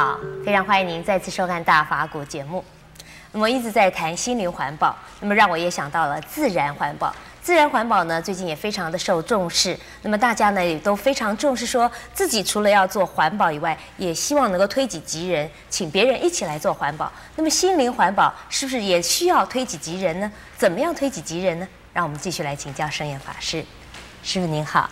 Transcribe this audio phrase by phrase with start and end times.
[0.00, 2.64] 好，非常欢迎您再次收看《大法古》节目。
[3.32, 7.14] 那么一直在谈心灵环保，那么让我也想到了自然环保。
[7.42, 9.78] 自然环保呢，最近也非常的受重视。
[10.00, 17.12] 那么大家呢也都非常重视，说自己除了要做环保以外，也希望能够推己及人，请别人一起来做环保。
[17.36, 20.32] 那么心灵环保是不是也需要推己及人呢？
[20.56, 21.68] 怎么样推己及人呢？
[21.92, 23.62] 让我们继续来请教圣严法师。
[24.22, 24.88] 师傅您好。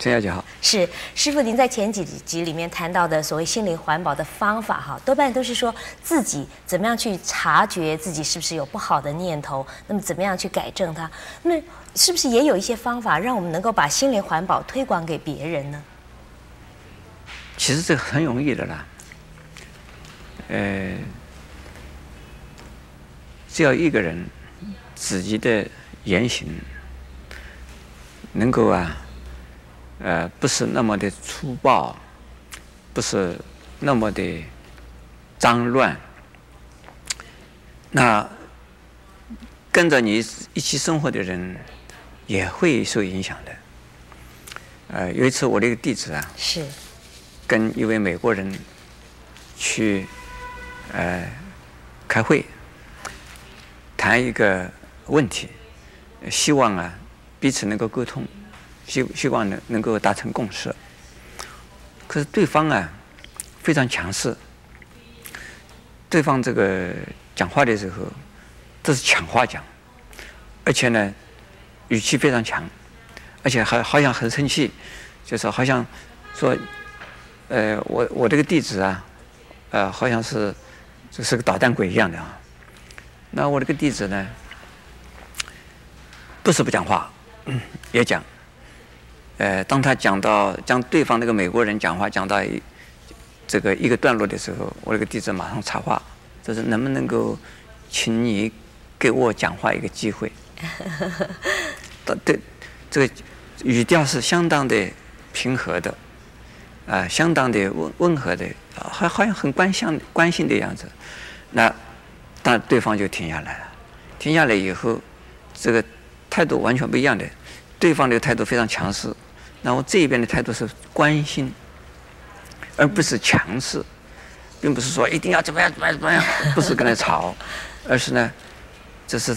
[0.00, 11.10] 陈小姐好，是师傅，您在前几集里面谈到的所谓心灵环保的方法，哈，多半都是说自己怎么样去察觉自己是不是有不好的念头，那么怎么样去改正它？
[11.42, 11.60] 那
[11.94, 15.82] 是不是也有一些方法，让我们能够把心灵环保推广给别人呢？
[17.58, 18.86] 其实这个很容易的啦，
[20.48, 20.92] 呃，
[23.50, 24.26] 只要一个人
[24.94, 25.68] 自己的
[26.04, 26.48] 言行
[28.32, 28.96] 能够啊。
[30.02, 31.94] 呃，不是那么的粗暴，
[32.94, 33.38] 不是
[33.80, 34.42] 那么的
[35.38, 35.94] 脏乱，
[37.90, 38.26] 那
[39.70, 41.56] 跟着你一起生活的人
[42.26, 43.52] 也会受影响的。
[44.88, 46.64] 呃，有一次我的一个弟子啊，是
[47.46, 48.58] 跟一位美国人
[49.56, 50.06] 去
[50.92, 51.30] 呃
[52.08, 52.44] 开会，
[53.98, 54.70] 谈一个
[55.06, 55.48] 问题，
[56.30, 56.92] 希望啊
[57.38, 58.26] 彼此能够沟通。
[58.90, 60.74] 希希望能能够达成共识，
[62.08, 62.90] 可是对方啊
[63.62, 64.36] 非常强势，
[66.08, 66.92] 对方这个
[67.36, 67.98] 讲话的时候
[68.82, 69.62] 这是抢话讲，
[70.64, 71.14] 而且呢
[71.86, 72.68] 语气非常强，
[73.44, 74.72] 而且还好像很生气，
[75.24, 75.86] 就是好像
[76.34, 76.56] 说，
[77.46, 79.04] 呃我我这个弟子啊，
[79.70, 80.52] 呃好像是
[81.12, 82.36] 就是个捣蛋鬼一样的啊，
[83.30, 84.26] 那我这个弟子呢
[86.42, 87.08] 不是不讲话，
[87.92, 88.20] 也讲。
[89.40, 92.62] 呃，当他讲到将对方那个美国人讲话讲到一
[93.48, 96.00] 这个一个段落的时候，我那个弟子马上插话，
[96.42, 97.38] 就是能不能够
[97.88, 98.52] 请你
[98.98, 100.30] 给我讲话一个机会？
[102.22, 102.38] 对，
[102.90, 103.14] 这个
[103.64, 104.76] 语调是相当的
[105.32, 105.90] 平和的，
[106.86, 110.84] 啊、呃，相当的温温和的，好好像很关心关心的样子。
[111.52, 111.74] 那
[112.42, 113.68] 但对方就停下来了，
[114.18, 115.00] 停下来以后，
[115.54, 115.82] 这个
[116.28, 117.24] 态度完全不一样的，
[117.78, 119.10] 对方的态度非常强势。
[119.62, 121.52] 那我这边的态度是关心，
[122.76, 123.84] 而不是强势，
[124.58, 127.34] 并不是说一定要怎么样怎么样怎么样， 不是跟他吵，
[127.86, 128.32] 而是呢，
[129.06, 129.36] 这是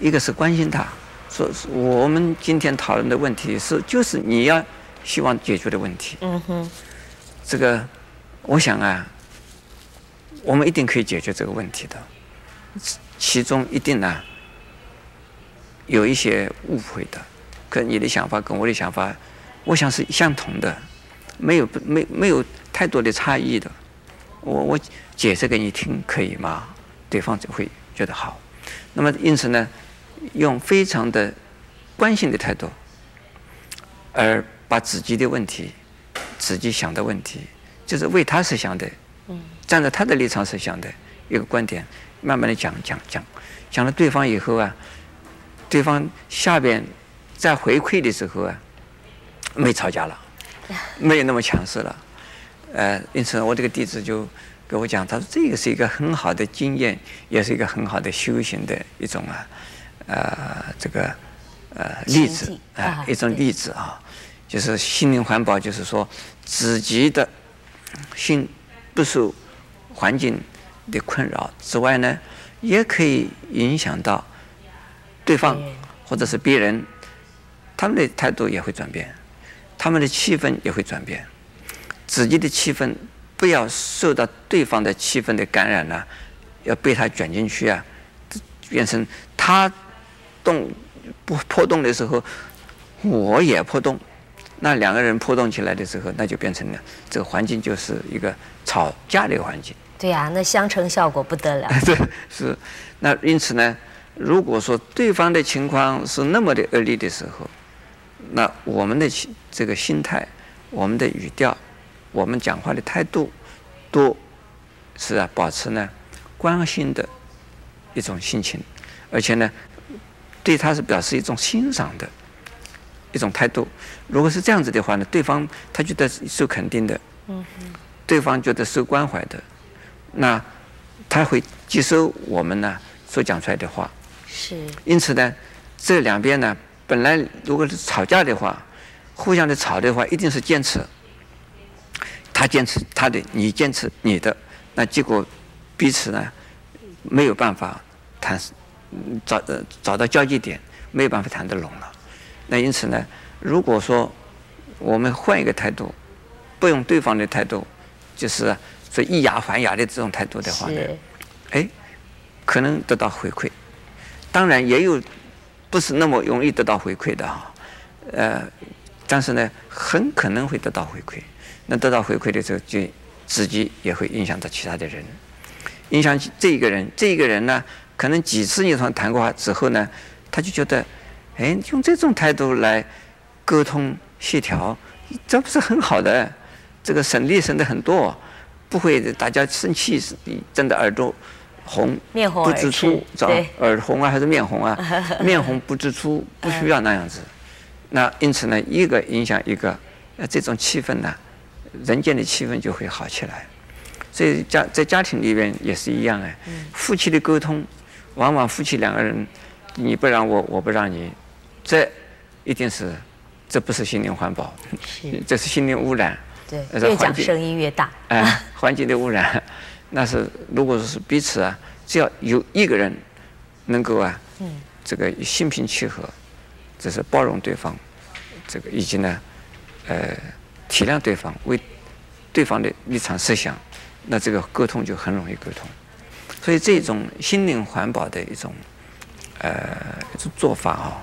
[0.00, 0.86] 一个是关心他，
[1.30, 4.64] 说我们今天讨论的问题是就是你要
[5.04, 6.16] 希望解决的问题。
[6.22, 6.70] 嗯哼，
[7.44, 7.86] 这个
[8.42, 9.06] 我想啊，
[10.42, 11.96] 我们一定可以解决这个问题的，
[13.18, 14.16] 其中一定呢
[15.86, 17.20] 有一些误会的，
[17.68, 19.14] 可你的想法跟我的想法。
[19.68, 20.74] 我想是相同的，
[21.36, 22.42] 没有没没有
[22.72, 23.70] 太多的差异的。
[24.40, 24.80] 我我
[25.14, 26.66] 解释给你听可以吗？
[27.10, 28.40] 对方就会觉得好。
[28.94, 29.68] 那么因此呢，
[30.32, 31.30] 用非常的
[31.98, 32.70] 关心的态度，
[34.14, 35.72] 而把自己的问题、
[36.38, 37.40] 自己想的问题，
[37.84, 38.90] 就是为他设想的，
[39.66, 40.90] 站在他的立场设想的
[41.28, 41.84] 一个观点，
[42.22, 43.22] 慢慢的讲讲讲，
[43.70, 44.74] 讲了对方以后啊，
[45.68, 46.82] 对方下边
[47.36, 48.58] 在回馈的时候啊。
[49.58, 50.16] 没吵架了，
[50.98, 51.96] 没有那么强势了，
[52.72, 54.26] 呃，因此我这个弟子就
[54.68, 56.96] 跟我讲，他说这个是一个很好的经验，
[57.28, 59.46] 也是一个很好的修行的一种啊，
[60.06, 61.12] 呃，这个
[61.74, 64.00] 呃例子啊，一种例子啊，
[64.46, 66.08] 就是心灵环保，就是说
[66.44, 67.28] 自己的
[68.14, 68.48] 心
[68.94, 69.34] 不受
[69.92, 70.40] 环境
[70.92, 72.16] 的困扰之外呢，
[72.60, 74.24] 也可以影响到
[75.24, 75.60] 对方
[76.04, 76.84] 或者是别人，
[77.76, 79.12] 他们的态度也会转变。
[79.78, 81.24] 他们的气氛也会转变，
[82.06, 82.92] 自己的气氛
[83.36, 86.04] 不要受到对方的气氛的感染了，
[86.64, 87.82] 要被他卷进去啊，
[88.68, 89.72] 变成他
[90.42, 90.68] 动
[91.24, 92.22] 不破洞的时候，
[93.02, 93.98] 我也破洞，
[94.58, 96.78] 那两个人破洞起来的时候，那就变成了
[97.08, 98.34] 这个环境就是一个
[98.64, 99.74] 吵架的环境。
[99.96, 101.68] 对呀、啊，那相乘效果不得了。
[101.86, 101.96] 对，
[102.28, 102.56] 是。
[103.00, 103.76] 那因此呢，
[104.16, 107.48] 如果说对方的情况是那么的恶劣的时候，
[108.32, 109.08] 那我们的
[109.58, 110.24] 这个心态，
[110.70, 111.58] 我们的语调，
[112.12, 113.28] 我们讲话的态度，
[113.90, 114.16] 都
[114.96, 115.90] 是啊保持呢
[116.36, 117.08] 关心的
[117.92, 118.60] 一种心情，
[119.10, 119.50] 而且呢
[120.44, 122.08] 对他是表示一种欣赏的
[123.10, 123.66] 一种态度。
[124.06, 127.44] 如果是这样子的话呢，对方他觉得受肯定的，嗯，
[128.06, 129.42] 对方觉得受关怀的，
[130.12, 130.40] 那
[131.08, 132.78] 他会接收我们呢
[133.08, 133.90] 所讲出来的话。
[134.28, 134.56] 是。
[134.84, 135.34] 因此呢，
[135.76, 136.56] 这两边呢。
[136.86, 138.64] 本来如果是吵架的话，
[139.18, 140.80] 互相的吵的话，一定是坚持。
[142.32, 144.34] 他坚持他的，你坚持你的，
[144.76, 145.26] 那结果
[145.76, 146.32] 彼此呢
[147.02, 147.80] 没有办法
[148.20, 148.40] 谈，
[149.26, 150.58] 找呃找到交集点，
[150.92, 151.92] 没有办法谈得拢了。
[152.46, 153.04] 那因此呢，
[153.40, 154.10] 如果说
[154.78, 155.92] 我们换一个态度，
[156.60, 157.66] 不用对方的态度，
[158.16, 158.56] 就是
[158.92, 160.80] 说以牙还牙的这种态度的话呢，
[161.50, 161.68] 哎，
[162.44, 163.50] 可能得到回馈。
[164.30, 165.02] 当然也有
[165.70, 167.52] 不是那么容易得到回馈的哈，
[168.12, 168.42] 呃，
[169.08, 171.20] 但是呢，很可能会得到回馈。
[171.66, 172.78] 那得到回馈的时候，就
[173.26, 175.02] 自己也会影响到其他的人，
[175.88, 176.88] 影响这一个人。
[176.94, 177.64] 这一个人呢，
[177.96, 179.88] 可能几次你和他谈过话之后呢，
[180.30, 180.84] 他就觉得，
[181.36, 182.84] 哎，用这种态度来
[183.44, 184.76] 沟通协调，
[185.26, 186.30] 这不是很好的？
[186.84, 188.16] 这个省力省的很多，
[188.68, 190.00] 不会大家生气，
[190.54, 191.14] 真的耳朵
[191.66, 194.78] 红，面红不知出，对，耳红啊还是面红啊？
[195.20, 197.20] 面红不知出，不需要那样子。
[197.90, 199.78] 那因此呢，一个影响一个，
[200.16, 201.14] 那这种气氛呢？
[201.84, 203.46] 人间的气氛就会好起来，
[204.10, 206.34] 所以家在家庭里边也是一样哎。
[206.72, 207.62] 夫妻的沟通，
[208.14, 209.26] 往往夫妻两个人，
[209.74, 211.12] 你不让我，我不让你，
[211.62, 211.86] 这
[212.44, 212.90] 一定是，
[213.48, 216.18] 这不是心灵环保，是这是心灵污染。
[216.48, 217.90] 对，越讲声音越大。
[218.08, 219.40] 哎，环境的污染，
[219.90, 221.56] 那是如果说是彼此啊，
[221.86, 222.90] 只要有一个人
[223.66, 226.02] 能够啊，嗯，这个心平气和，
[226.78, 227.74] 这是包容对方，
[228.46, 229.20] 这个以及呢，
[229.86, 230.16] 呃。
[230.70, 231.58] 体谅对方，为
[232.30, 233.56] 对方的立场设想，
[234.04, 235.66] 那这个沟通就很容易沟通。
[236.42, 238.52] 所以这种心灵环保的一种
[239.38, 239.66] 呃
[240.14, 241.02] 一种做法啊，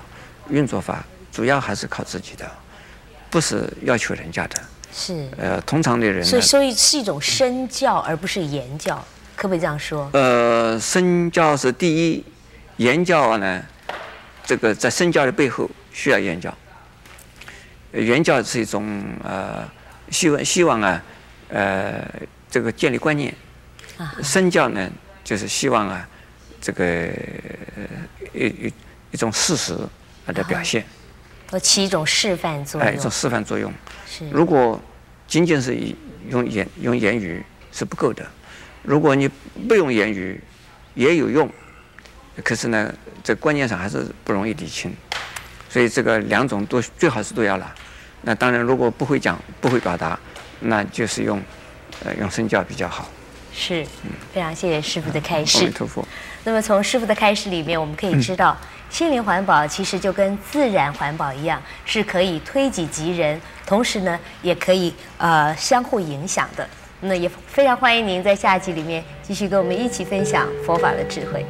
[0.50, 2.48] 运作法，主要还是靠自己的，
[3.28, 4.62] 不是要求人家的。
[4.92, 5.28] 是。
[5.36, 6.24] 呃，通常的人。
[6.24, 10.08] 所以，所以是一种身教，而不是言教，可不可以这样说？
[10.12, 12.24] 呃，身教是第一，
[12.76, 13.60] 言教呢，
[14.46, 16.56] 这个在身教的背后需要言教。
[17.92, 19.68] 言教是一种呃，
[20.10, 21.02] 希望希望啊，
[21.48, 22.06] 呃，
[22.50, 23.32] 这个建立观念；
[24.22, 24.90] 身教呢，
[25.24, 26.06] 就是希望啊，
[26.60, 27.08] 这个
[28.34, 28.72] 一一
[29.12, 29.74] 一种事实
[30.26, 30.84] 啊的表现，
[31.50, 32.88] 和起一种示范作用。
[32.88, 33.72] 哎，一种示范作用。
[34.06, 34.28] 是。
[34.30, 34.80] 如果
[35.26, 35.96] 仅仅是以
[36.28, 37.42] 用言用言语
[37.72, 38.24] 是不够的，
[38.82, 39.26] 如果你
[39.66, 40.38] 不用言语
[40.94, 41.50] 也有用，
[42.44, 42.92] 可是呢，
[43.24, 44.94] 这观念上还是不容易理清。
[45.68, 47.74] 所以这个两种都最好是都要了。
[48.22, 50.18] 那当然，如果不会讲、不会表达，
[50.60, 51.40] 那就是用，
[52.04, 53.08] 呃，用身教比较好。
[53.52, 53.84] 是，
[54.32, 55.58] 非常谢谢师傅的开示。
[55.58, 56.06] 阿弥陀佛。
[56.44, 58.56] 那么从师傅的开示里面，我们可以知道，
[58.88, 66.66] 心灵环保其实就跟自然环保一样，是可以推己及人，同时呢，也可以呃相互影响的。
[67.00, 71.44] 那也非常欢迎您在下集里面继续跟我们一起分享佛法的智慧。